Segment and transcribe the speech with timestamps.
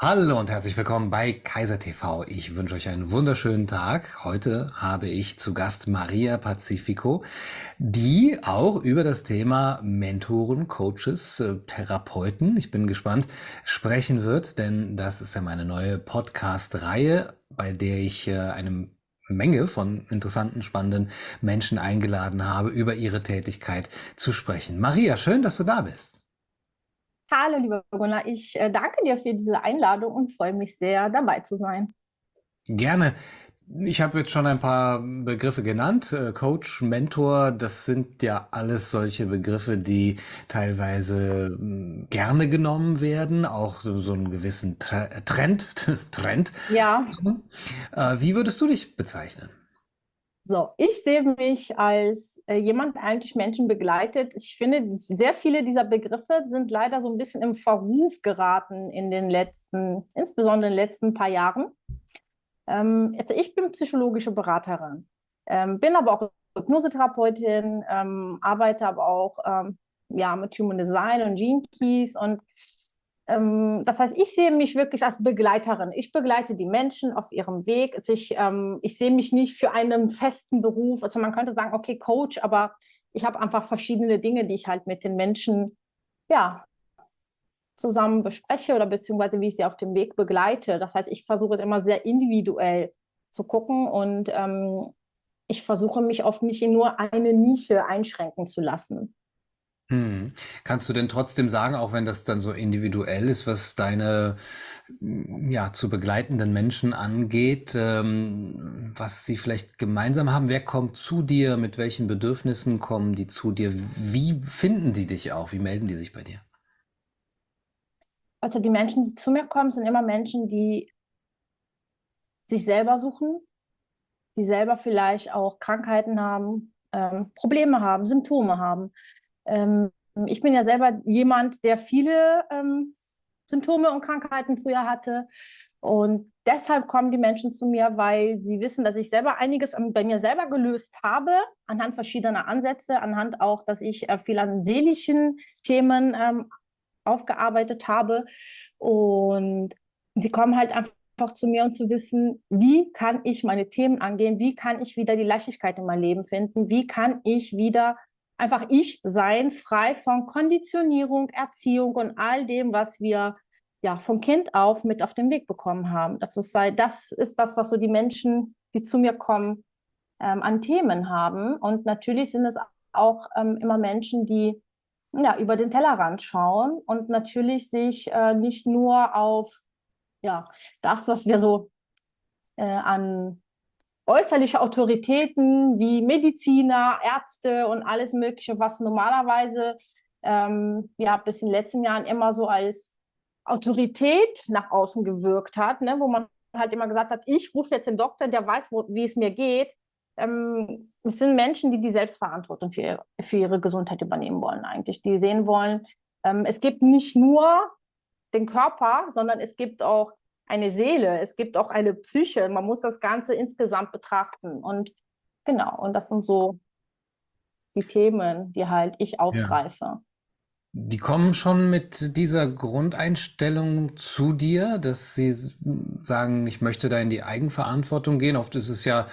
[0.00, 2.22] Hallo und herzlich willkommen bei Kaiser TV.
[2.28, 4.24] Ich wünsche euch einen wunderschönen Tag.
[4.24, 7.24] Heute habe ich zu Gast Maria Pacifico,
[7.78, 13.26] die auch über das Thema Mentoren, Coaches, äh, Therapeuten, ich bin gespannt,
[13.64, 18.86] sprechen wird, denn das ist ja meine neue Podcast-Reihe, bei der ich äh, eine
[19.26, 21.10] Menge von interessanten, spannenden
[21.40, 24.78] Menschen eingeladen habe, über ihre Tätigkeit zu sprechen.
[24.78, 26.17] Maria, schön, dass du da bist.
[27.30, 28.26] Hallo, lieber Gunnar.
[28.26, 31.94] Ich äh, danke dir für diese Einladung und freue mich sehr, dabei zu sein.
[32.66, 33.14] Gerne.
[33.80, 36.10] Ich habe jetzt schon ein paar Begriffe genannt.
[36.14, 40.16] Äh, Coach, Mentor, das sind ja alles solche Begriffe, die
[40.48, 45.68] teilweise hm, gerne genommen werden, auch so, einen gewissen Trend.
[46.10, 46.52] Trend.
[46.70, 47.06] Ja.
[47.92, 49.50] Äh, wie würdest du dich bezeichnen?
[50.50, 54.32] So, ich sehe mich als äh, jemand, der eigentlich Menschen begleitet.
[54.34, 59.10] Ich finde, sehr viele dieser Begriffe sind leider so ein bisschen im Verruf geraten in
[59.10, 61.76] den letzten, insbesondere in den letzten paar Jahren.
[62.66, 65.06] Ähm, also ich bin psychologische Beraterin,
[65.46, 69.76] ähm, bin aber auch Hypnosetherapeutin, ähm, arbeite aber auch ähm,
[70.08, 72.40] ja, mit Human Design und Gene Keys und
[73.28, 75.92] das heißt, ich sehe mich wirklich als Begleiterin.
[75.92, 77.94] Ich begleite die Menschen auf ihrem Weg.
[77.94, 81.02] Also ich, ähm, ich sehe mich nicht für einen festen Beruf.
[81.02, 82.74] Also man könnte sagen, okay, Coach, aber
[83.12, 85.76] ich habe einfach verschiedene Dinge, die ich halt mit den Menschen
[86.30, 86.64] ja,
[87.76, 90.78] zusammen bespreche oder beziehungsweise wie ich sie auf dem Weg begleite.
[90.78, 92.92] Das heißt, ich versuche es immer sehr individuell
[93.30, 94.94] zu gucken und ähm,
[95.48, 99.14] ich versuche mich oft nicht in nur eine Nische einschränken zu lassen.
[99.90, 100.34] Mhm.
[100.64, 104.36] Kannst du denn trotzdem sagen, auch wenn das dann so individuell ist, was deine
[105.00, 110.50] mm, ja, zu begleitenden Menschen angeht, ähm, was sie vielleicht gemeinsam haben?
[110.50, 111.56] Wer kommt zu dir?
[111.56, 113.72] Mit welchen Bedürfnissen kommen die zu dir?
[113.74, 115.52] Wie finden die dich auch?
[115.52, 116.40] Wie melden die sich bei dir?
[118.40, 120.92] Also die Menschen, die zu mir kommen, sind immer Menschen, die
[122.46, 123.40] sich selber suchen,
[124.36, 128.92] die selber vielleicht auch Krankheiten haben, ähm, Probleme haben, Symptome haben
[129.48, 129.90] ähm,
[130.26, 132.94] ich bin ja selber jemand, der viele ähm,
[133.46, 135.28] Symptome und Krankheiten früher hatte.
[135.80, 140.02] Und deshalb kommen die Menschen zu mir, weil sie wissen, dass ich selber einiges bei
[140.02, 141.30] mir selber gelöst habe,
[141.66, 146.50] anhand verschiedener Ansätze, anhand auch, dass ich äh, viel an seelischen Themen ähm,
[147.04, 148.24] aufgearbeitet habe.
[148.78, 149.74] Und
[150.16, 154.38] sie kommen halt einfach zu mir und zu wissen, wie kann ich meine Themen angehen,
[154.38, 157.96] wie kann ich wieder die Leichtigkeit in mein Leben finden, wie kann ich wieder
[158.38, 163.36] einfach ich sein, frei von Konditionierung, Erziehung und all dem, was wir
[163.82, 166.18] ja von Kind auf mit auf den Weg bekommen haben.
[166.18, 169.64] Das ist, das ist das, was so die Menschen, die zu mir kommen,
[170.20, 171.56] ähm, an Themen haben.
[171.56, 172.56] Und natürlich sind es
[172.92, 174.60] auch ähm, immer Menschen, die
[175.12, 179.60] ja, über den Tellerrand schauen und natürlich sich äh, nicht nur auf
[180.22, 180.48] ja,
[180.80, 181.70] das, was wir so
[182.56, 183.42] äh, an
[184.08, 189.76] äußerliche Autoritäten wie Mediziner, Ärzte und alles Mögliche, was normalerweise
[190.22, 192.90] ähm, ja bis in den letzten Jahren immer so als
[193.44, 195.96] Autorität nach außen gewirkt hat, ne?
[195.98, 199.04] wo man halt immer gesagt hat, ich rufe jetzt den Doktor, der weiß, wo, wie
[199.04, 199.74] es mir geht.
[200.16, 205.20] Ähm, es sind Menschen, die die Selbstverantwortung für, für ihre Gesundheit übernehmen wollen eigentlich, die
[205.20, 205.86] sehen wollen,
[206.24, 207.70] ähm, es gibt nicht nur
[208.34, 210.12] den Körper, sondern es gibt auch
[210.48, 212.48] eine Seele, es gibt auch eine Psyche.
[212.48, 214.62] Man muss das Ganze insgesamt betrachten.
[214.62, 214.90] Und
[215.44, 216.58] genau, und das sind so
[217.74, 219.84] die Themen, die halt ich aufgreife.
[219.84, 220.02] Ja.
[220.72, 225.32] Die kommen schon mit dieser Grundeinstellung zu dir, dass sie
[226.02, 228.36] sagen, ich möchte da in die Eigenverantwortung gehen.
[228.36, 229.08] Oft ist es ja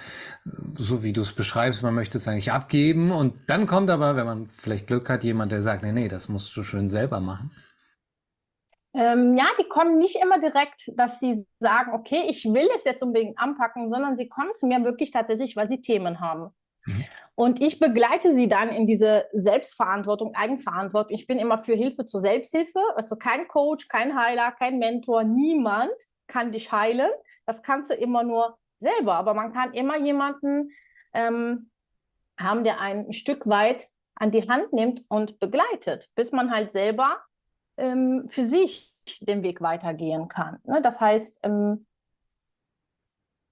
[0.74, 3.10] so, wie du es beschreibst, man möchte es eigentlich abgeben.
[3.10, 6.28] Und dann kommt aber, wenn man vielleicht Glück hat, jemand, der sagt, nee, nee, das
[6.28, 7.50] musst du schön selber machen.
[8.96, 13.02] Ähm, ja, die kommen nicht immer direkt, dass sie sagen, okay, ich will es jetzt
[13.02, 16.48] unbedingt anpacken, sondern sie kommen zu mir wirklich tatsächlich, weil sie Themen haben.
[16.86, 17.04] Mhm.
[17.34, 21.14] Und ich begleite sie dann in diese Selbstverantwortung, Eigenverantwortung.
[21.14, 25.92] Ich bin immer für Hilfe zur Selbsthilfe, also kein Coach, kein Heiler, kein Mentor, niemand
[26.26, 27.10] kann dich heilen.
[27.44, 29.16] Das kannst du immer nur selber.
[29.16, 30.70] Aber man kann immer jemanden
[31.12, 31.70] ähm,
[32.38, 37.18] haben, der ein Stück weit an die Hand nimmt und begleitet, bis man halt selber
[37.76, 40.58] ähm, für sich den Weg weitergehen kann.
[40.64, 40.80] Ne?
[40.82, 41.86] Das heißt, ähm,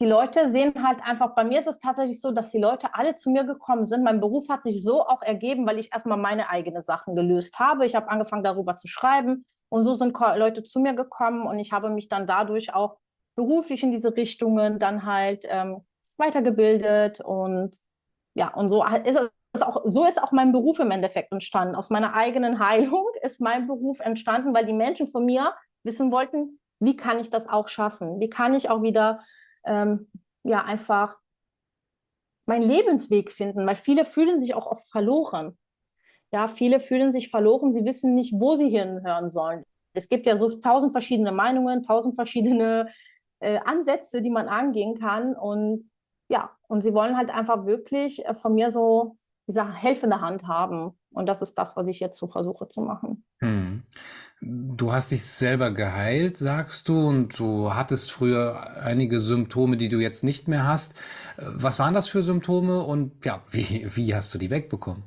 [0.00, 3.14] die Leute sehen halt einfach, bei mir ist es tatsächlich so, dass die Leute alle
[3.14, 4.02] zu mir gekommen sind.
[4.02, 7.86] Mein Beruf hat sich so auch ergeben, weil ich erstmal meine eigenen Sachen gelöst habe.
[7.86, 11.72] Ich habe angefangen darüber zu schreiben und so sind Leute zu mir gekommen und ich
[11.72, 12.96] habe mich dann dadurch auch
[13.36, 15.84] beruflich in diese Richtungen dann halt ähm,
[16.16, 17.78] weitergebildet und
[18.34, 19.18] ja, und so ist
[19.52, 21.76] es auch, so ist auch mein Beruf im Endeffekt entstanden.
[21.76, 26.60] Aus meiner eigenen Heilung ist mein Beruf entstanden, weil die Menschen von mir wissen wollten,
[26.80, 28.20] wie kann ich das auch schaffen?
[28.20, 29.20] Wie kann ich auch wieder
[29.64, 30.10] ähm,
[30.42, 31.16] ja einfach
[32.46, 33.66] meinen Lebensweg finden?
[33.66, 35.56] Weil viele fühlen sich auch oft verloren.
[36.32, 39.64] Ja, viele fühlen sich verloren, sie wissen nicht, wo sie hinhören sollen.
[39.92, 42.88] Es gibt ja so tausend verschiedene Meinungen, tausend verschiedene
[43.38, 45.36] äh, Ansätze, die man angehen kann.
[45.36, 45.90] Und
[46.28, 49.16] ja, und sie wollen halt einfach wirklich äh, von mir so
[49.46, 50.98] diese helfende Hand haben.
[51.14, 53.25] Und das ist das, was ich jetzt so versuche zu machen.
[53.40, 53.84] Hm.
[54.40, 59.99] Du hast dich selber geheilt, sagst du, und du hattest früher einige Symptome, die du
[60.00, 60.94] jetzt nicht mehr hast.
[61.37, 65.05] Was waren das für Symptome und ja, wie, wie hast du die wegbekommen?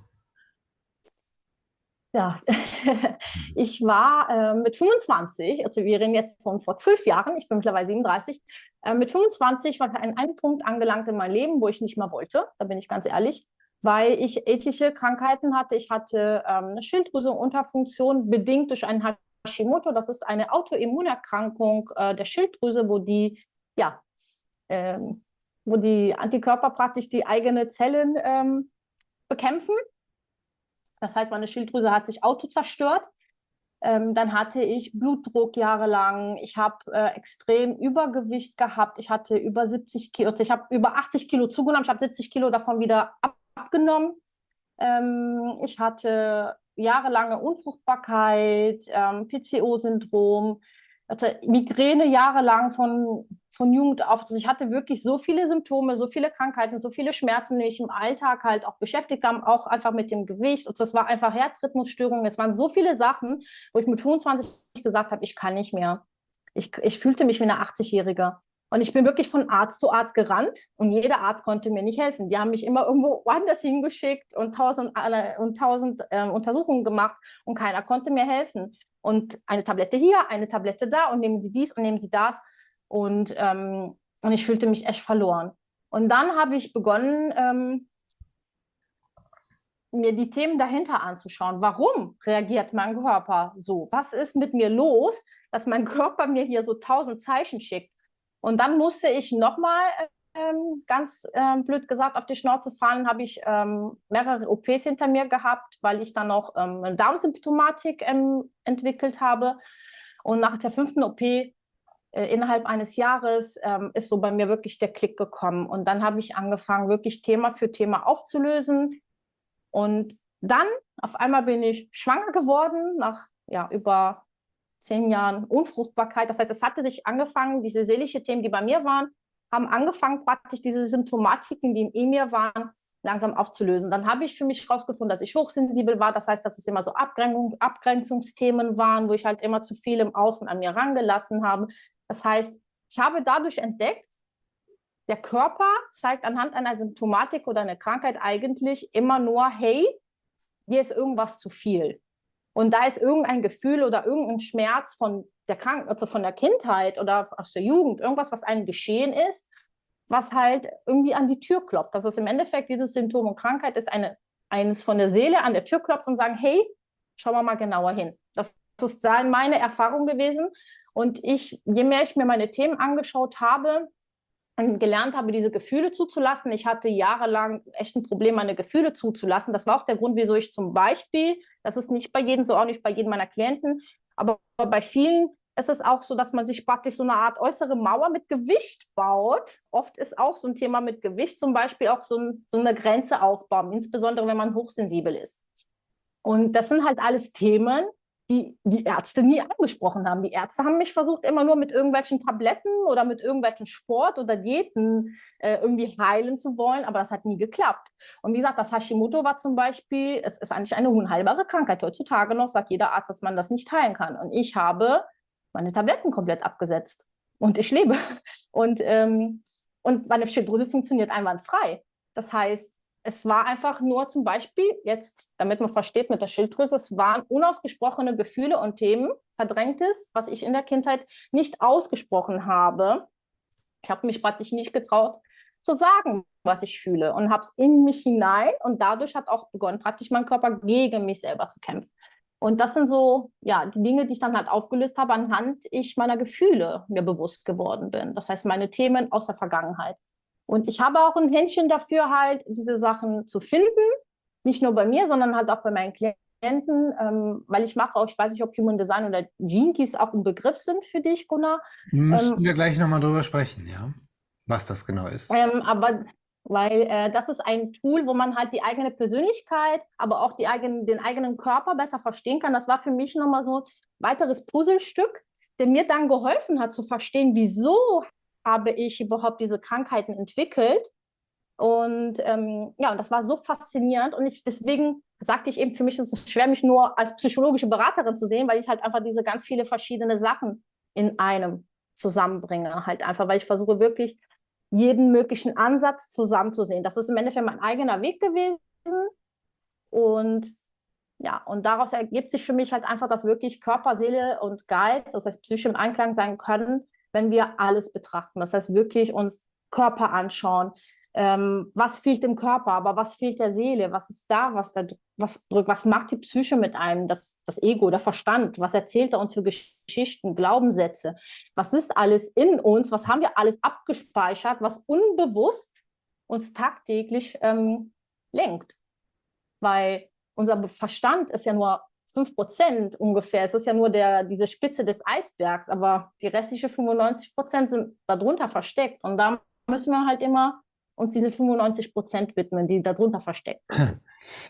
[2.13, 2.39] Ja,
[3.55, 7.57] ich war äh, mit 25, also wir reden jetzt von vor zwölf Jahren, ich bin
[7.57, 8.41] mittlerweile 37,
[8.83, 11.97] äh, mit 25 war ich an einem Punkt angelangt in meinem Leben, wo ich nicht
[11.97, 13.45] mehr wollte, da bin ich ganz ehrlich,
[13.87, 15.75] weil ich etliche Krankheiten hatte.
[15.75, 19.01] Ich hatte ähm, eine Schilddrüsenunterfunktion, bedingt durch ein
[19.45, 23.41] Hashimoto, das ist eine Autoimmunerkrankung äh, der Schilddrüse, wo die,
[23.77, 24.01] ja,
[24.67, 25.23] ähm,
[25.63, 28.71] wo die Antikörper praktisch die eigenen Zellen ähm,
[29.29, 29.75] bekämpfen
[30.99, 33.03] das heißt, meine Schilddrüse hat sich auto zerstört.
[33.81, 36.37] Ähm, dann hatte ich Blutdruck jahrelang.
[36.37, 38.97] Ich habe äh, extrem Übergewicht gehabt.
[38.97, 41.83] Ich hatte über 70 Kilo, also ich habe über 80 Kilo zugenommen.
[41.83, 43.36] Ich habe 70 Kilo davon wieder ab
[43.67, 44.13] abgenommen.
[44.79, 50.61] Ähm, ich hatte jahrelange Unfruchtbarkeit, ähm, PCO-Syndrom
[51.09, 54.23] hatte Migräne jahrelang von, von Jugend auf.
[54.23, 57.79] Also ich hatte wirklich so viele Symptome, so viele Krankheiten, so viele Schmerzen, die mich
[57.79, 60.67] im Alltag halt auch beschäftigt haben, auch einfach mit dem Gewicht.
[60.67, 62.25] Und das war einfach Herzrhythmusstörungen.
[62.25, 63.43] Es waren so viele Sachen,
[63.73, 66.05] wo ich mit 25 gesagt habe, ich kann nicht mehr.
[66.53, 68.37] Ich, ich fühlte mich wie eine 80-Jährige.
[68.69, 71.99] Und ich bin wirklich von Arzt zu Arzt gerannt und jeder Arzt konnte mir nicht
[71.99, 72.29] helfen.
[72.29, 74.91] Die haben mich immer irgendwo woanders hingeschickt und tausend,
[75.39, 77.15] und tausend äh, Untersuchungen gemacht
[77.45, 81.51] und keiner konnte mir helfen und eine Tablette hier, eine Tablette da und nehmen Sie
[81.51, 82.41] dies und nehmen Sie das.
[82.89, 85.51] Und, ähm, und ich fühlte mich echt verloren.
[85.89, 87.87] Und dann habe ich begonnen, ähm,
[89.91, 91.61] mir die Themen dahinter anzuschauen.
[91.61, 93.87] Warum reagiert mein Körper so?
[93.91, 97.93] Was ist mit mir los, dass mein Körper mir hier so tausend Zeichen schickt?
[98.47, 99.89] Und dann musste ich nochmal
[100.33, 105.09] ähm, ganz ähm, blöd gesagt, auf die Schnauze fallen, habe ich ähm, mehrere OPs hinter
[105.09, 109.57] mir gehabt, weil ich dann noch ähm, eine Darmsymptomatik ähm, entwickelt habe.
[110.23, 111.51] Und nach der fünften OP äh,
[112.13, 115.67] innerhalb eines Jahres ähm, ist so bei mir wirklich der Klick gekommen.
[115.67, 119.01] Und dann habe ich angefangen, wirklich Thema für Thema aufzulösen.
[119.71, 120.67] Und dann
[121.01, 124.23] auf einmal bin ich schwanger geworden, nach ja, über
[124.79, 126.29] zehn Jahren Unfruchtbarkeit.
[126.29, 129.09] Das heißt, es hatte sich angefangen, diese seelische Themen, die bei mir waren,
[129.51, 132.71] haben angefangen, praktisch diese Symptomatiken, die in mir waren,
[133.03, 133.89] langsam aufzulösen.
[133.89, 136.11] Dann habe ich für mich herausgefunden, dass ich hochsensibel war.
[136.11, 139.99] Das heißt, dass es immer so Abgrenzung, Abgrenzungsthemen waren, wo ich halt immer zu viel
[139.99, 141.67] im Außen an mir rangelassen habe.
[142.09, 142.59] Das heißt,
[142.89, 144.07] ich habe dadurch entdeckt,
[145.07, 149.87] der Körper zeigt anhand einer Symptomatik oder einer Krankheit eigentlich immer nur, hey,
[150.65, 152.01] dir ist irgendwas zu viel.
[152.57, 156.97] Und da ist irgendein Gefühl oder irgendein Schmerz von der Krank also von der Kindheit
[156.97, 159.47] oder aus der Jugend, irgendwas, was einem geschehen ist,
[160.07, 161.93] was halt irgendwie an die Tür klopft.
[161.93, 164.17] Das ist im Endeffekt dieses Symptom und Krankheit ist eine,
[164.49, 166.59] eines von der Seele an der Tür klopft und sagen, hey,
[167.15, 168.17] schauen wir mal genauer hin.
[168.33, 168.51] Das
[168.81, 170.49] ist dann meine Erfahrung gewesen.
[170.93, 173.87] Und ich, je mehr ich mir meine Themen angeschaut habe,
[174.57, 176.51] und gelernt habe, diese Gefühle zuzulassen.
[176.51, 179.53] Ich hatte jahrelang echt ein Problem, meine Gefühle zuzulassen.
[179.53, 182.55] Das war auch der Grund, wieso ich zum Beispiel, das ist nicht bei jedem so,
[182.57, 183.81] auch nicht bei jedem meiner Klienten,
[184.15, 187.75] aber bei vielen ist es auch so, dass man sich praktisch so eine Art äußere
[187.75, 189.59] Mauer mit Gewicht baut.
[189.71, 192.75] Oft ist auch so ein Thema mit Gewicht zum Beispiel auch so, ein, so eine
[192.75, 195.41] Grenze aufbauen, insbesondere wenn man hochsensibel ist.
[196.21, 197.87] Und das sind halt alles Themen,
[198.29, 200.21] die die Ärzte nie angesprochen haben.
[200.21, 204.35] Die Ärzte haben mich versucht, immer nur mit irgendwelchen Tabletten oder mit irgendwelchen Sport- oder
[204.35, 207.87] Diäten äh, irgendwie heilen zu wollen, aber das hat nie geklappt.
[208.21, 211.81] Und wie gesagt, das Hashimoto war zum Beispiel, es ist eigentlich eine unheilbare Krankheit.
[211.83, 214.17] Heutzutage noch sagt jeder Arzt, dass man das nicht heilen kann.
[214.17, 215.03] Und ich habe
[215.53, 217.07] meine Tabletten komplett abgesetzt
[217.39, 217.95] und ich lebe.
[218.51, 219.43] Und, ähm,
[219.83, 221.83] und meine Schilddrüse funktioniert einwandfrei.
[222.15, 222.73] Das heißt,
[223.07, 227.21] es war einfach nur zum Beispiel jetzt, damit man versteht mit der Schilddrüse, es waren
[227.29, 233.07] unausgesprochene Gefühle und Themen, verdrängtes, was ich in der Kindheit nicht ausgesprochen habe.
[233.81, 235.15] Ich habe mich praktisch nicht getraut
[235.61, 239.51] zu sagen, was ich fühle und habe es in mich hinein und dadurch hat auch
[239.51, 241.89] begonnen, praktisch mein Körper gegen mich selber zu kämpfen.
[242.39, 245.95] Und das sind so, ja, die Dinge, die ich dann halt aufgelöst habe, anhand ich
[245.95, 248.13] meiner Gefühle mir bewusst geworden bin.
[248.13, 249.95] Das heißt, meine Themen aus der Vergangenheit.
[250.47, 253.67] Und ich habe auch ein Händchen dafür, halt diese Sachen zu finden.
[254.43, 258.07] Nicht nur bei mir, sondern halt auch bei meinen Klienten, ähm, weil ich mache auch,
[258.07, 261.61] ich weiß nicht, ob Human Design oder Jinkies auch ein Begriff sind für dich, Gunnar.
[261.91, 263.93] Müssen ähm, wir gleich nochmal drüber sprechen, ja,
[264.45, 265.31] was das genau ist.
[265.33, 266.05] Ähm, aber
[266.49, 270.47] weil äh, das ist ein Tool, wo man halt die eigene Persönlichkeit, aber auch die
[270.47, 272.53] eigenen, den eigenen Körper besser verstehen kann.
[272.53, 273.63] Das war für mich nochmal so ein
[273.99, 275.25] weiteres Puzzlestück,
[275.59, 278.05] der mir dann geholfen hat zu verstehen, wieso
[278.47, 280.89] habe ich überhaupt diese Krankheiten entwickelt.
[281.57, 284.15] Und ähm, ja, und das war so faszinierend.
[284.15, 287.67] Und ich deswegen sagte ich eben, für mich ist es schwer, mich nur als psychologische
[287.67, 290.63] Beraterin zu sehen, weil ich halt einfach diese ganz viele verschiedene Sachen
[290.93, 292.85] in einem zusammenbringe.
[292.85, 294.17] Halt einfach, weil ich versuche wirklich
[294.69, 296.83] jeden möglichen Ansatz zusammenzusehen.
[296.83, 298.59] Das ist im Endeffekt mein eigener Weg gewesen.
[299.89, 300.55] Und
[301.17, 305.13] ja, und daraus ergibt sich für mich halt einfach, dass wirklich Körper, Seele und Geist,
[305.13, 308.39] das heißt Psyche im Einklang sein können, wenn wir alles betrachten.
[308.39, 310.71] Das heißt wirklich uns Körper anschauen,
[311.15, 314.85] ähm, was fehlt dem Körper, aber was fehlt der Seele, was ist da, was da
[315.19, 319.13] was drückt, was macht die Psyche mit einem, das, das Ego, der Verstand, was erzählt
[319.13, 321.15] er uns für Geschichten, Glaubenssätze,
[321.55, 325.75] was ist alles in uns, was haben wir alles abgespeichert, was unbewusst
[326.27, 327.93] uns tagtäglich ähm,
[328.31, 328.75] lenkt.
[329.59, 331.81] Weil unser Verstand ist ja nur
[332.17, 333.43] 5% ungefähr.
[333.43, 338.47] Es ist ja nur der, diese Spitze des Eisbergs, aber die restlichen 95% sind darunter
[338.47, 339.03] versteckt.
[339.03, 340.61] Und da müssen wir halt immer
[340.95, 343.61] uns diese 95 Prozent widmen, die darunter verstecken.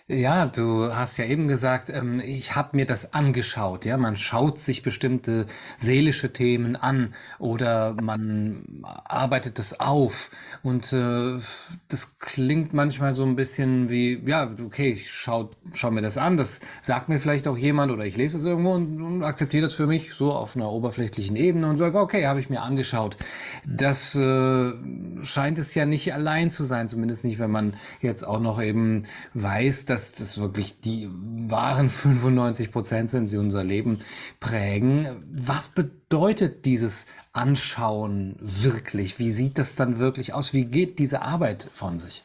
[0.10, 3.84] Ja, du hast ja eben gesagt, ähm, ich habe mir das angeschaut.
[3.84, 5.46] Ja, man schaut sich bestimmte
[5.78, 10.32] seelische Themen an oder man arbeitet das auf.
[10.64, 11.38] Und äh,
[11.90, 16.38] das klingt manchmal so ein bisschen wie, ja, okay, ich schau, schau mir das an,
[16.38, 19.74] das sagt mir vielleicht auch jemand oder ich lese es irgendwo und, und akzeptiere das
[19.74, 23.18] für mich so auf einer oberflächlichen Ebene und sage, okay, habe ich mir angeschaut.
[23.66, 24.72] Das äh,
[25.24, 29.04] scheint es ja nicht allein zu sein, zumindest nicht, wenn man jetzt auch noch eben
[29.34, 34.02] weiß, weiß, dass das wirklich die wahren 95 Prozent sind, die unser Leben
[34.40, 35.24] prägen.
[35.32, 39.20] Was bedeutet dieses Anschauen wirklich?
[39.20, 40.54] Wie sieht das dann wirklich aus?
[40.54, 42.24] Wie geht diese Arbeit von sich?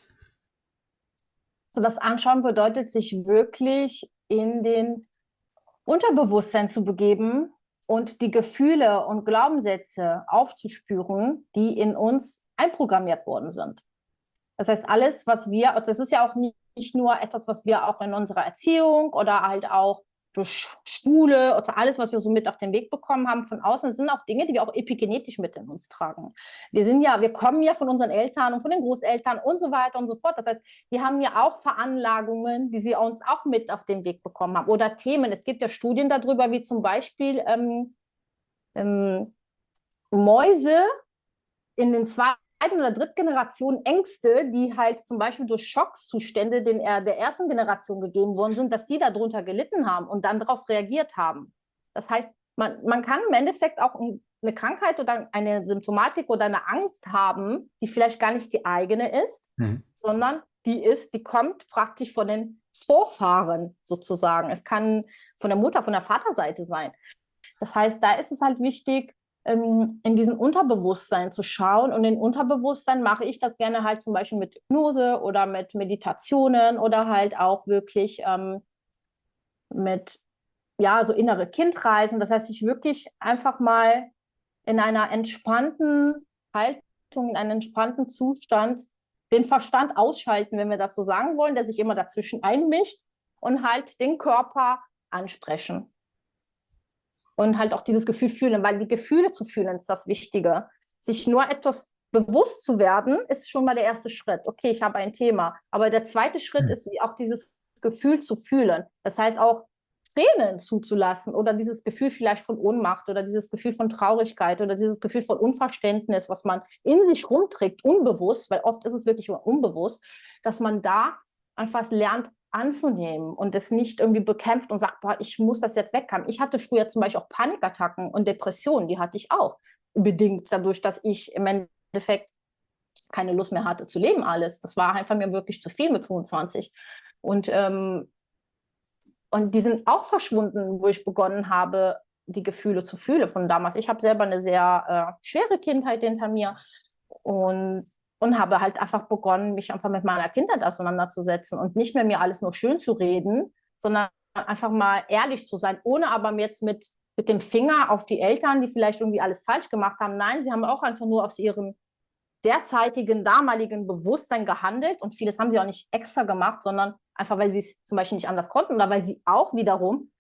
[1.71, 5.09] So, das Anschauen bedeutet, sich wirklich in den
[5.85, 7.53] Unterbewusstsein zu begeben
[7.87, 13.83] und die Gefühle und Glaubenssätze aufzuspüren, die in uns einprogrammiert worden sind.
[14.59, 17.89] Das heißt, alles, was wir, das ist ja auch nicht nicht nur etwas, was wir
[17.89, 20.03] auch in unserer Erziehung oder halt auch
[20.33, 23.93] durch Schule oder alles, was wir so mit auf den Weg bekommen haben von außen,
[23.93, 26.35] sind auch Dinge, die wir auch epigenetisch mit in uns tragen.
[26.71, 29.71] Wir sind ja, wir kommen ja von unseren Eltern und von den Großeltern und so
[29.71, 30.39] weiter und so fort.
[30.39, 34.23] Das heißt, die haben ja auch Veranlagungen, die sie uns auch mit auf den Weg
[34.23, 34.71] bekommen haben.
[34.71, 35.33] Oder Themen.
[35.33, 37.95] Es gibt ja Studien darüber, wie zum Beispiel ähm,
[38.75, 39.35] ähm,
[40.11, 40.79] Mäuse
[41.77, 46.79] in den zwei zweiten oder dritten Generation Ängste, die halt zum Beispiel durch Schockzustände den,
[46.79, 51.17] der ersten Generation gegeben worden sind, dass sie darunter gelitten haben und dann darauf reagiert
[51.17, 51.53] haben.
[51.95, 56.67] Das heißt, man, man kann im Endeffekt auch eine Krankheit oder eine Symptomatik oder eine
[56.69, 59.83] Angst haben, die vielleicht gar nicht die eigene ist, mhm.
[59.95, 64.51] sondern die ist, die kommt praktisch von den Vorfahren sozusagen.
[64.51, 65.05] Es kann
[65.39, 66.93] von der Mutter, von der Vaterseite sein.
[67.61, 71.93] Das heißt, da ist es halt wichtig, in diesen Unterbewusstsein zu schauen.
[71.93, 76.79] Und in Unterbewusstsein mache ich das gerne halt zum Beispiel mit Hypnose oder mit Meditationen
[76.79, 78.63] oder halt auch wirklich ähm,
[79.71, 80.21] mit,
[80.79, 82.21] ja, so innere Kindreisen.
[82.21, 84.11] Das heißt, ich wirklich einfach mal
[84.65, 88.81] in einer entspannten Haltung, in einem entspannten Zustand
[89.33, 93.01] den Verstand ausschalten, wenn wir das so sagen wollen, der sich immer dazwischen einmischt
[93.41, 94.81] und halt den Körper
[95.11, 95.92] ansprechen
[97.43, 100.69] und halt auch dieses Gefühl fühlen, weil die Gefühle zu fühlen ist das Wichtige.
[101.01, 104.43] Sich nur etwas bewusst zu werden, ist schon mal der erste Schritt.
[104.45, 105.57] Okay, ich habe ein Thema.
[105.71, 106.73] Aber der zweite Schritt mhm.
[106.73, 108.85] ist auch dieses Gefühl zu fühlen.
[109.03, 109.67] Das heißt auch
[110.15, 115.01] Tränen zuzulassen oder dieses Gefühl vielleicht von Ohnmacht oder dieses Gefühl von Traurigkeit oder dieses
[115.01, 120.05] Gefühl von Unverständnis, was man in sich rumträgt, unbewusst, weil oft ist es wirklich unbewusst,
[120.43, 121.17] dass man da
[121.57, 125.93] einfach lernt, anzunehmen und es nicht irgendwie bekämpft und sagt, boah, ich muss das jetzt
[125.93, 126.29] weghaben.
[126.29, 129.59] Ich hatte früher zum Beispiel auch Panikattacken und Depressionen, die hatte ich auch.
[129.95, 132.31] Bedingt dadurch, dass ich im Endeffekt
[133.11, 134.61] keine Lust mehr hatte zu leben alles.
[134.61, 136.73] Das war einfach mir wirklich zu viel mit 25.
[137.21, 138.11] Und, ähm,
[139.31, 143.77] und die sind auch verschwunden, wo ich begonnen habe, die Gefühle zu fühlen von damals.
[143.77, 146.57] Ich habe selber eine sehr äh, schwere Kindheit hinter mir
[147.23, 147.85] und
[148.23, 152.21] und habe halt einfach begonnen, mich einfach mit meiner Kindheit auseinanderzusetzen und nicht mehr mir
[152.21, 156.87] alles nur schön zu reden, sondern einfach mal ehrlich zu sein, ohne aber jetzt mit,
[157.17, 160.19] mit dem Finger auf die Eltern, die vielleicht irgendwie alles falsch gemacht haben.
[160.19, 161.75] Nein, sie haben auch einfach nur aus ihrem
[162.45, 167.51] derzeitigen, damaligen Bewusstsein gehandelt und vieles haben sie auch nicht extra gemacht, sondern einfach weil
[167.51, 170.13] sie es zum Beispiel nicht anders konnten oder weil sie auch wiederum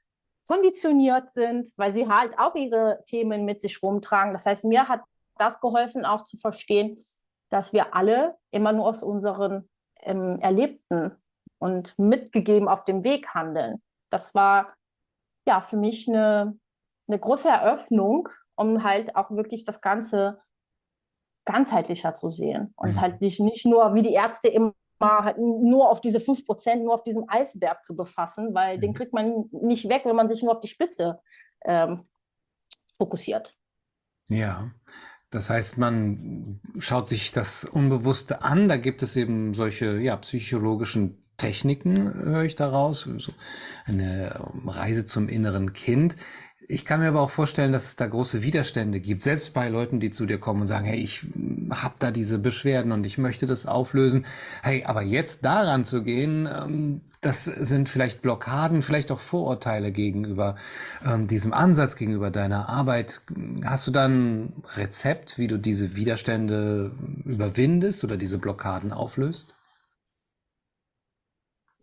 [0.48, 4.32] konditioniert sind, weil sie halt auch ihre Themen mit sich rumtragen.
[4.32, 5.02] Das heißt, mir hat
[5.38, 6.96] das geholfen, auch zu verstehen,
[7.52, 9.68] dass wir alle immer nur aus unseren
[10.00, 11.12] ähm, Erlebten
[11.58, 13.82] und mitgegeben auf dem Weg handeln.
[14.10, 14.72] Das war
[15.46, 16.58] ja für mich eine,
[17.08, 20.40] eine große Eröffnung, um halt auch wirklich das Ganze
[21.44, 23.00] ganzheitlicher zu sehen und mhm.
[23.00, 27.04] halt nicht, nicht nur wie die Ärzte immer halt nur auf diese 5%, nur auf
[27.04, 28.80] diesem Eisberg zu befassen, weil mhm.
[28.80, 31.20] den kriegt man nicht weg, wenn man sich nur auf die Spitze
[31.66, 32.08] ähm,
[32.96, 33.58] fokussiert.
[34.28, 34.70] Ja,
[35.32, 38.68] das heißt, man schaut sich das Unbewusste an.
[38.68, 43.08] Da gibt es eben solche ja, psychologischen Techniken, höre ich daraus.
[43.16, 43.32] So
[43.86, 44.30] eine
[44.66, 46.16] Reise zum inneren Kind.
[46.68, 50.00] Ich kann mir aber auch vorstellen, dass es da große Widerstände gibt, selbst bei Leuten,
[50.00, 51.26] die zu dir kommen und sagen, hey, ich
[51.70, 54.26] habe da diese Beschwerden und ich möchte das auflösen.
[54.62, 60.56] Hey, aber jetzt daran zu gehen, ähm, das sind vielleicht Blockaden, vielleicht auch Vorurteile gegenüber
[61.04, 63.22] ähm, diesem Ansatz, gegenüber deiner Arbeit.
[63.64, 66.90] Hast du dann ein Rezept, wie du diese Widerstände
[67.24, 69.54] überwindest oder diese Blockaden auflöst?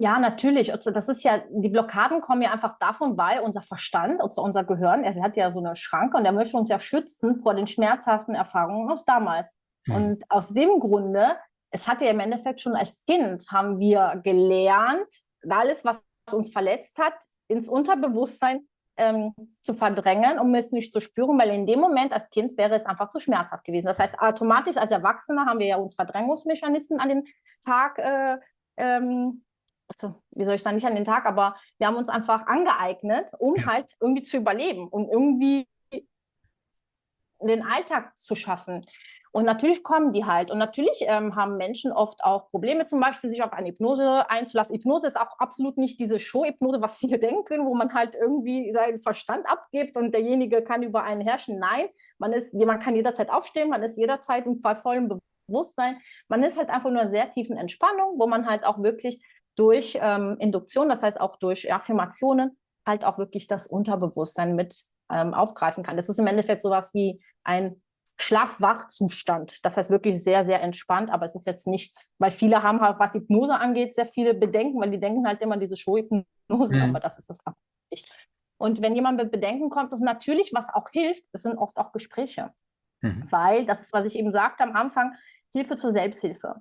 [0.02, 0.72] Ja, natürlich.
[0.72, 4.64] Also das ist ja, die Blockaden kommen ja einfach davon, weil unser Verstand, also unser
[4.64, 7.68] Gehirn, er hat ja so eine Schranke und er möchte uns ja schützen vor den
[7.68, 9.50] schmerzhaften Erfahrungen aus damals.
[9.88, 9.96] Mhm.
[9.96, 11.36] Und aus dem Grunde,
[11.72, 15.08] es hat ja im Endeffekt schon als Kind, haben wir gelernt,
[15.50, 17.16] alles, was uns verletzt hat,
[17.50, 18.62] ins Unterbewusstsein
[18.96, 22.76] ähm, zu verdrängen, um es nicht zu spüren, weil in dem Moment als Kind wäre
[22.76, 23.88] es einfach zu schmerzhaft gewesen.
[23.88, 27.24] Das heißt, automatisch als Erwachsener haben wir ja uns Verdrängungsmechanismen an den
[27.66, 28.38] Tag äh,
[28.78, 29.44] ähm,
[29.90, 33.32] also, wie soll ich sagen, nicht an den Tag, aber wir haben uns einfach angeeignet,
[33.40, 33.66] um ja.
[33.66, 35.68] halt irgendwie zu überleben, um irgendwie
[37.42, 38.86] den Alltag zu schaffen.
[39.32, 40.50] Und natürlich kommen die halt.
[40.50, 44.76] Und natürlich ähm, haben Menschen oft auch Probleme, zum Beispiel sich auf eine Hypnose einzulassen.
[44.76, 49.00] Hypnose ist auch absolut nicht diese Show-Hypnose, was viele denken, wo man halt irgendwie seinen
[49.00, 51.60] Verstand abgibt und derjenige kann über einen herrschen.
[51.60, 56.00] Nein, man, ist, man kann jederzeit aufstehen, man ist jederzeit im vollen Bewusstsein.
[56.28, 59.24] Man ist halt einfach nur in sehr tiefen Entspannung, wo man halt auch wirklich
[59.56, 65.34] durch ähm, Induktion, das heißt auch durch Affirmationen, halt auch wirklich das Unterbewusstsein mit ähm,
[65.34, 65.98] aufgreifen kann.
[65.98, 67.82] Das ist im Endeffekt sowas wie ein
[68.22, 69.64] Schlaf-Wach-Zustand.
[69.64, 73.00] Das heißt wirklich sehr, sehr entspannt, aber es ist jetzt nichts, weil viele haben halt,
[73.00, 76.90] was Hypnose angeht, sehr viele Bedenken, weil die denken halt immer diese Show-Hypnose, mhm.
[76.90, 77.40] aber das ist es
[77.92, 78.10] nicht.
[78.58, 81.94] Und wenn jemand mit Bedenken kommt, das natürlich, was auch hilft, das sind oft auch
[81.94, 82.52] Gespräche.
[83.02, 83.26] Mhm.
[83.30, 85.16] Weil, das ist, was ich eben sagte am Anfang,
[85.54, 86.56] Hilfe zur Selbsthilfe.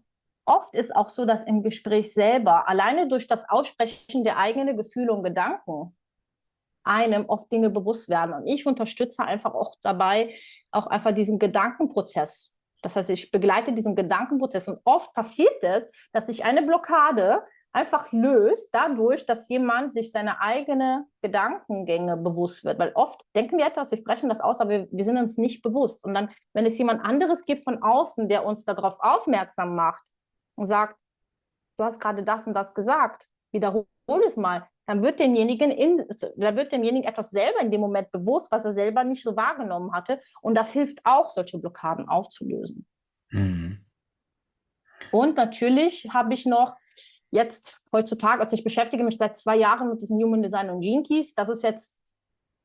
[0.48, 5.12] Oft ist auch so, dass im Gespräch selber, alleine durch das Aussprechen der eigenen Gefühle
[5.12, 5.94] und Gedanken,
[6.84, 8.32] einem oft Dinge bewusst werden.
[8.32, 10.34] Und ich unterstütze einfach auch dabei,
[10.70, 12.54] auch einfach diesen Gedankenprozess.
[12.80, 14.68] Das heißt, ich begleite diesen Gedankenprozess.
[14.68, 20.40] Und oft passiert es, dass sich eine Blockade einfach löst, dadurch, dass jemand sich seine
[20.40, 22.78] eigenen Gedankengänge bewusst wird.
[22.78, 25.60] Weil oft denken wir etwas, wir sprechen das aus, aber wir, wir sind uns nicht
[25.60, 26.06] bewusst.
[26.06, 30.10] Und dann, wenn es jemand anderes gibt von außen, der uns darauf aufmerksam macht,
[30.58, 30.98] und sagt,
[31.78, 33.86] du hast gerade das und das gesagt, wiederhole
[34.26, 36.04] es mal, dann wird demjenigen, in,
[36.36, 39.92] da wird demjenigen etwas selber in dem Moment bewusst, was er selber nicht so wahrgenommen
[39.92, 40.20] hatte.
[40.40, 42.86] Und das hilft auch, solche Blockaden aufzulösen.
[43.30, 43.84] Mhm.
[45.12, 46.76] Und natürlich habe ich noch
[47.30, 51.02] jetzt heutzutage, also ich beschäftige mich seit zwei Jahren mit diesem Human Design und Gene
[51.02, 51.34] Keys.
[51.34, 51.96] Das ist jetzt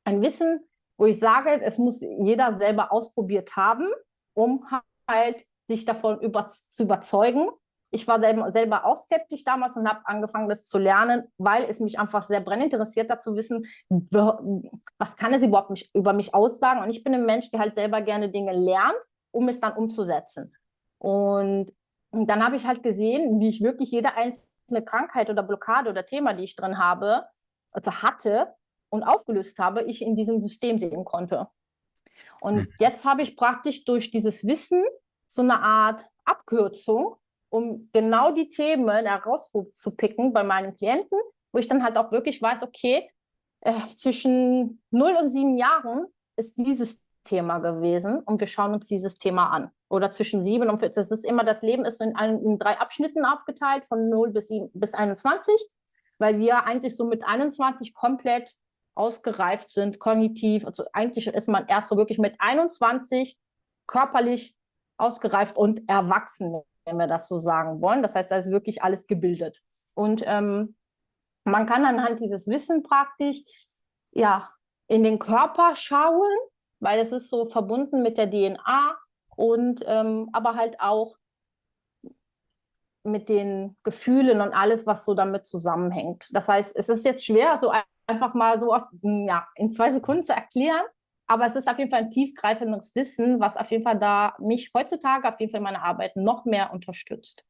[0.06, 0.66] ein Wissen,
[0.98, 3.88] wo ich sage, es muss jeder selber ausprobiert haben,
[4.34, 4.66] um
[5.10, 7.50] halt sich davon über, zu überzeugen,
[7.94, 8.20] ich war
[8.52, 12.42] selber auch skeptisch damals und habe angefangen, das zu lernen, weil es mich einfach sehr
[12.42, 13.68] brennend interessiert hat, zu wissen,
[14.98, 16.82] was kann es überhaupt mich, über mich aussagen.
[16.82, 19.00] Und ich bin ein Mensch, der halt selber gerne Dinge lernt,
[19.32, 20.56] um es dann umzusetzen.
[20.98, 21.72] Und,
[22.16, 26.34] dann habe ich halt gesehen, wie ich wirklich jede einzelne Krankheit oder Blockade oder Thema,
[26.34, 27.26] die ich drin habe,
[27.72, 28.54] also hatte
[28.90, 31.48] und aufgelöst habe, ich in diesem System sehen konnte.
[32.40, 32.68] Und hm.
[32.80, 34.84] jetzt habe ich praktisch durch dieses Wissen
[35.28, 37.16] so eine Art Abkürzung,
[37.54, 41.20] um genau die Themen herauszupicken bei meinen Klienten,
[41.52, 43.08] wo ich dann halt auch wirklich weiß, okay,
[43.62, 49.16] äh, zwischen 0 und 7 Jahren ist dieses Thema gewesen und wir schauen uns dieses
[49.20, 49.70] Thema an.
[49.88, 50.96] Oder zwischen 7 und 14.
[50.96, 54.48] Das ist immer, das Leben ist in, ein, in drei Abschnitten aufgeteilt, von 0 bis,
[54.48, 55.54] 7, bis 21,
[56.18, 58.56] weil wir eigentlich so mit 21 komplett
[58.96, 60.66] ausgereift sind, kognitiv.
[60.66, 63.38] Also eigentlich ist man erst so wirklich mit 21
[63.86, 64.56] körperlich
[64.98, 68.02] ausgereift und erwachsen wenn wir das so sagen wollen.
[68.02, 69.62] Das heißt, da ist wirklich alles gebildet.
[69.94, 70.76] Und ähm,
[71.44, 73.44] man kann anhand dieses Wissen praktisch
[74.12, 74.50] ja
[74.88, 76.30] in den Körper schauen,
[76.80, 78.98] weil es ist so verbunden mit der DNA
[79.36, 81.16] und ähm, aber halt auch
[83.04, 86.28] mit den Gefühlen und alles, was so damit zusammenhängt.
[86.32, 87.72] Das heißt, es ist jetzt schwer, so
[88.08, 90.86] einfach mal so auf, ja, in zwei Sekunden zu erklären,
[91.34, 94.72] aber es ist auf jeden Fall ein tiefgreifendes Wissen, was auf jeden Fall da mich
[94.76, 97.46] heutzutage auf jeden Fall in meiner Arbeit noch mehr unterstützt.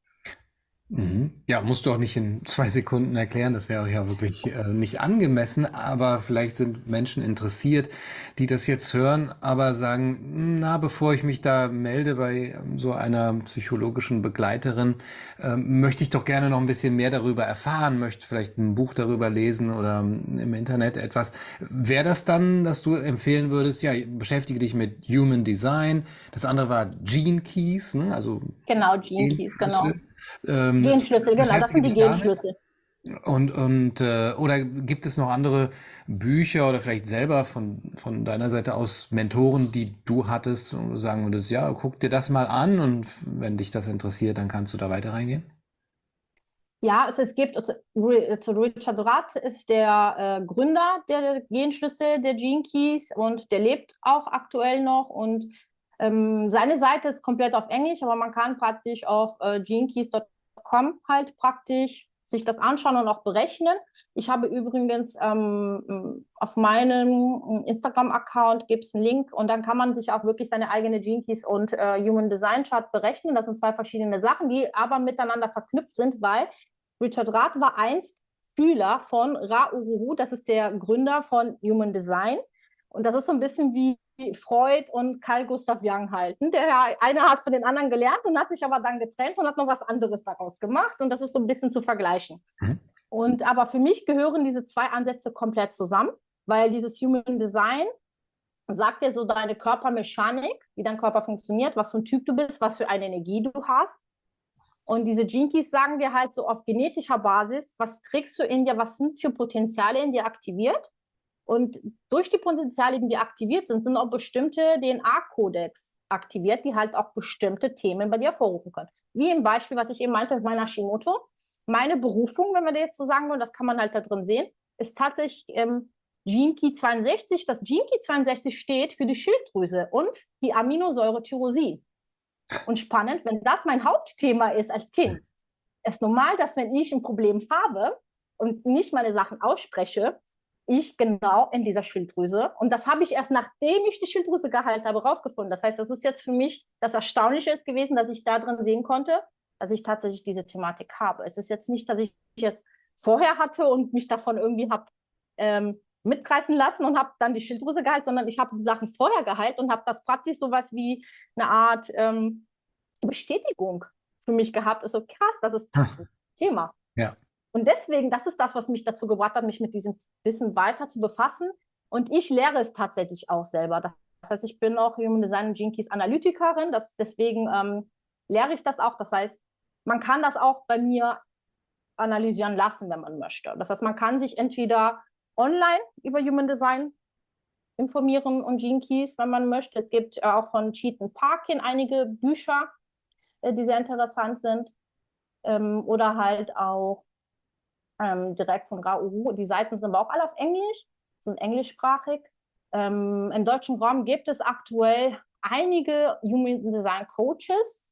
[0.95, 1.31] Mhm.
[1.47, 5.01] Ja, musst du auch nicht in zwei Sekunden erklären, das wäre ja wirklich äh, nicht
[5.01, 7.89] angemessen, aber vielleicht sind Menschen interessiert,
[8.37, 12.93] die das jetzt hören, aber sagen, na, bevor ich mich da melde bei ähm, so
[12.93, 14.95] einer psychologischen Begleiterin,
[15.39, 18.93] äh, möchte ich doch gerne noch ein bisschen mehr darüber erfahren, möchte vielleicht ein Buch
[18.93, 21.33] darüber lesen oder ähm, im Internet etwas.
[21.59, 26.69] Wäre das dann, dass du empfehlen würdest, ja, beschäftige dich mit Human Design, das andere
[26.69, 28.13] war Gene Keys, ne?
[28.13, 29.91] also Genau, Gene Keys, genau.
[30.47, 32.55] Ähm, Genschlüssel, genau, das sind die Genschlüssel.
[33.25, 35.71] Und, und äh, oder gibt es noch andere
[36.07, 40.97] Bücher oder vielleicht selber von, von deiner Seite aus Mentoren, die du hattest und du
[40.97, 44.73] sagen würdest, ja, guck dir das mal an und wenn dich das interessiert, dann kannst
[44.73, 45.43] du da weiter reingehen?
[46.79, 52.35] Ja, also es gibt, also, also Richard Rath ist der äh, Gründer der Genschlüssel der
[52.35, 55.45] Gene Keys und der lebt auch aktuell noch und
[55.99, 61.37] ähm, seine Seite ist komplett auf Englisch, aber man kann praktisch auf äh, genekeys.com halt
[61.37, 63.75] praktisch sich das anschauen und auch berechnen.
[64.13, 69.93] Ich habe übrigens ähm, auf meinem Instagram-Account gibt es einen Link und dann kann man
[69.93, 73.35] sich auch wirklich seine eigene Gene und äh, Human Design Chart berechnen.
[73.35, 76.47] Das sind zwei verschiedene Sachen, die aber miteinander verknüpft sind, weil
[76.99, 78.19] Richard Rath war einst
[78.57, 82.37] Schüler von Ra Uruhu, das ist der Gründer von Human Design.
[82.93, 83.97] Und das ist so ein bisschen wie
[84.35, 86.51] Freud und Carl Gustav Jung halten.
[86.51, 89.57] Der eine hat von den anderen gelernt und hat sich aber dann getrennt und hat
[89.57, 91.01] noch was anderes daraus gemacht.
[91.01, 92.43] Und das ist so ein bisschen zu vergleichen.
[92.59, 92.79] Mhm.
[93.09, 96.11] Und aber für mich gehören diese zwei Ansätze komplett zusammen,
[96.45, 97.87] weil dieses Human Design
[98.67, 102.61] sagt dir so deine Körpermechanik, wie dein Körper funktioniert, was für ein Typ du bist,
[102.61, 104.01] was für eine Energie du hast.
[104.85, 108.77] Und diese Jinkies sagen dir halt so auf genetischer Basis, was trägst du in dir,
[108.77, 110.91] was sind für Potenziale in dir aktiviert
[111.45, 111.79] und
[112.09, 117.75] durch die Potenziale, die aktiviert sind, sind auch bestimmte DNA-Kodex aktiviert, die halt auch bestimmte
[117.75, 118.89] Themen bei dir hervorrufen können.
[119.13, 121.27] Wie im Beispiel, was ich eben meinte mit meiner Hashimoto.
[121.65, 124.25] Meine Berufung, wenn wir das jetzt so sagen wollen, das kann man halt da drin
[124.25, 125.93] sehen, ist tatsächlich ähm,
[126.25, 127.45] Gene Key 62.
[127.45, 130.09] Das Gene Key 62 steht für die Schilddrüse und
[130.41, 131.85] die Aminosäure Tyrosin.
[132.65, 135.21] Und spannend, wenn das mein Hauptthema ist als Kind,
[135.85, 137.97] ist normal, dass wenn ich ein Problem habe
[138.37, 140.19] und nicht meine Sachen ausspreche,
[140.65, 142.53] ich genau in dieser Schilddrüse.
[142.59, 145.49] Und das habe ich erst nachdem ich die Schilddrüse geheilt habe, rausgefunden.
[145.49, 148.63] Das heißt, das ist jetzt für mich das Erstaunliche ist gewesen, dass ich da drin
[148.63, 149.21] sehen konnte,
[149.59, 151.25] dass ich tatsächlich diese Thematik habe.
[151.25, 154.85] Es ist jetzt nicht, dass ich jetzt vorher hatte und mich davon irgendwie habe
[155.37, 159.23] ähm, mitreißen lassen und habe dann die Schilddrüse geheilt, sondern ich habe die Sachen vorher
[159.23, 162.45] geheilt und habe das praktisch sowas wie eine Art ähm,
[163.01, 163.85] Bestätigung
[164.25, 164.83] für mich gehabt.
[164.83, 165.87] Ist so krass, das ist das
[166.37, 166.73] Thema.
[166.95, 167.15] Ja.
[167.53, 170.89] Und deswegen, das ist das, was mich dazu gebracht hat, mich mit diesem Wissen weiter
[170.89, 171.49] zu befassen.
[171.89, 173.79] Und ich lehre es tatsächlich auch selber.
[174.21, 176.71] Das heißt, ich bin auch Human Design Jinkies Analytikerin.
[176.71, 177.91] Das, deswegen ähm,
[178.27, 178.97] lehre ich das auch.
[178.97, 179.39] Das heißt,
[179.85, 181.19] man kann das auch bei mir
[181.95, 183.53] analysieren lassen, wenn man möchte.
[183.59, 185.03] Das heißt, man kann sich entweder
[185.37, 186.93] online über Human Design
[187.77, 189.79] informieren und Gene Keys, wenn man möchte.
[189.79, 192.71] Es gibt auch von Cheaton Parkin einige Bücher,
[193.41, 194.71] äh, die sehr interessant sind.
[195.43, 197.03] Ähm, oder halt auch
[198.01, 199.33] ähm, direkt von RAUU.
[199.33, 200.85] Die Seiten sind aber auch alle auf Englisch,
[201.21, 202.21] sind englischsprachig.
[202.71, 207.85] Ähm, Im deutschen Raum gibt es aktuell einige Human Design Coaches,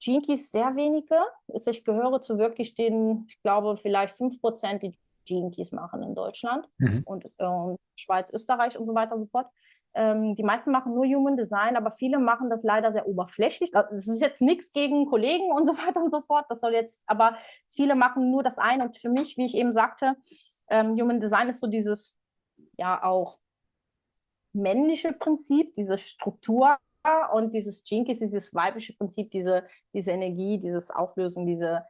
[0.00, 1.16] Jinkies sehr wenige.
[1.52, 6.68] Also ich gehöre zu wirklich den, ich glaube, vielleicht 5%, die Jinkies machen in Deutschland
[6.78, 7.02] mhm.
[7.04, 9.48] und äh, Schweiz, Österreich und so weiter und so fort.
[9.98, 13.72] Ähm, die meisten machen nur Human Design, aber viele machen das leider sehr oberflächlich.
[13.72, 16.46] Das ist jetzt nichts gegen Kollegen und so weiter und so fort.
[16.48, 17.36] Das soll jetzt, aber
[17.70, 18.84] viele machen nur das eine.
[18.84, 20.14] Und für mich, wie ich eben sagte,
[20.68, 22.16] ähm, Human Design ist so dieses,
[22.76, 23.40] ja, auch
[24.52, 26.78] männliche Prinzip, diese Struktur
[27.32, 31.84] und dieses Jinkies, dieses weibliche Prinzip, diese, diese Energie, dieses Auflösung, diese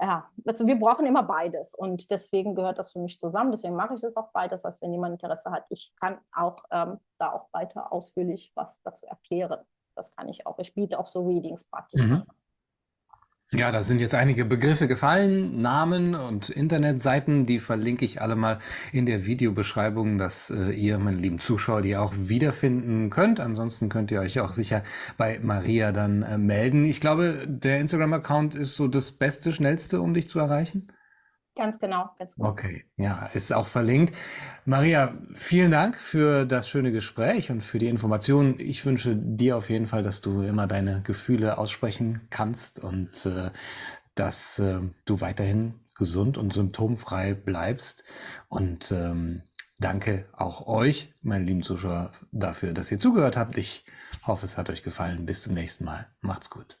[0.00, 3.52] ja, also wir brauchen immer beides und deswegen gehört das für mich zusammen.
[3.52, 5.64] Deswegen mache ich das auch beides, als wenn jemand Interesse hat.
[5.68, 9.60] Ich kann auch ähm, da auch weiter ausführlich was dazu erklären.
[9.94, 10.58] Das kann ich auch.
[10.58, 12.24] Ich biete auch so Readings praktisch mhm.
[13.52, 18.58] Ja, da sind jetzt einige Begriffe gefallen, Namen und Internetseiten, die verlinke ich alle mal
[18.90, 23.40] in der Videobeschreibung, dass äh, ihr, meine lieben Zuschauer, die auch wiederfinden könnt.
[23.40, 24.82] Ansonsten könnt ihr euch auch sicher
[25.18, 26.84] bei Maria dann äh, melden.
[26.84, 30.88] Ich glaube, der Instagram-Account ist so das beste, schnellste, um dich zu erreichen.
[31.56, 32.46] Ganz genau, ganz gut.
[32.46, 34.14] Okay, ja, ist auch verlinkt.
[34.64, 38.58] Maria, vielen Dank für das schöne Gespräch und für die Informationen.
[38.58, 43.50] Ich wünsche dir auf jeden Fall, dass du immer deine Gefühle aussprechen kannst und äh,
[44.16, 48.02] dass äh, du weiterhin gesund und symptomfrei bleibst.
[48.48, 49.42] Und ähm,
[49.78, 53.56] danke auch euch, meine lieben Zuschauer, dafür, dass ihr zugehört habt.
[53.58, 53.84] Ich
[54.26, 55.24] hoffe, es hat euch gefallen.
[55.24, 56.08] Bis zum nächsten Mal.
[56.20, 56.78] Macht's gut.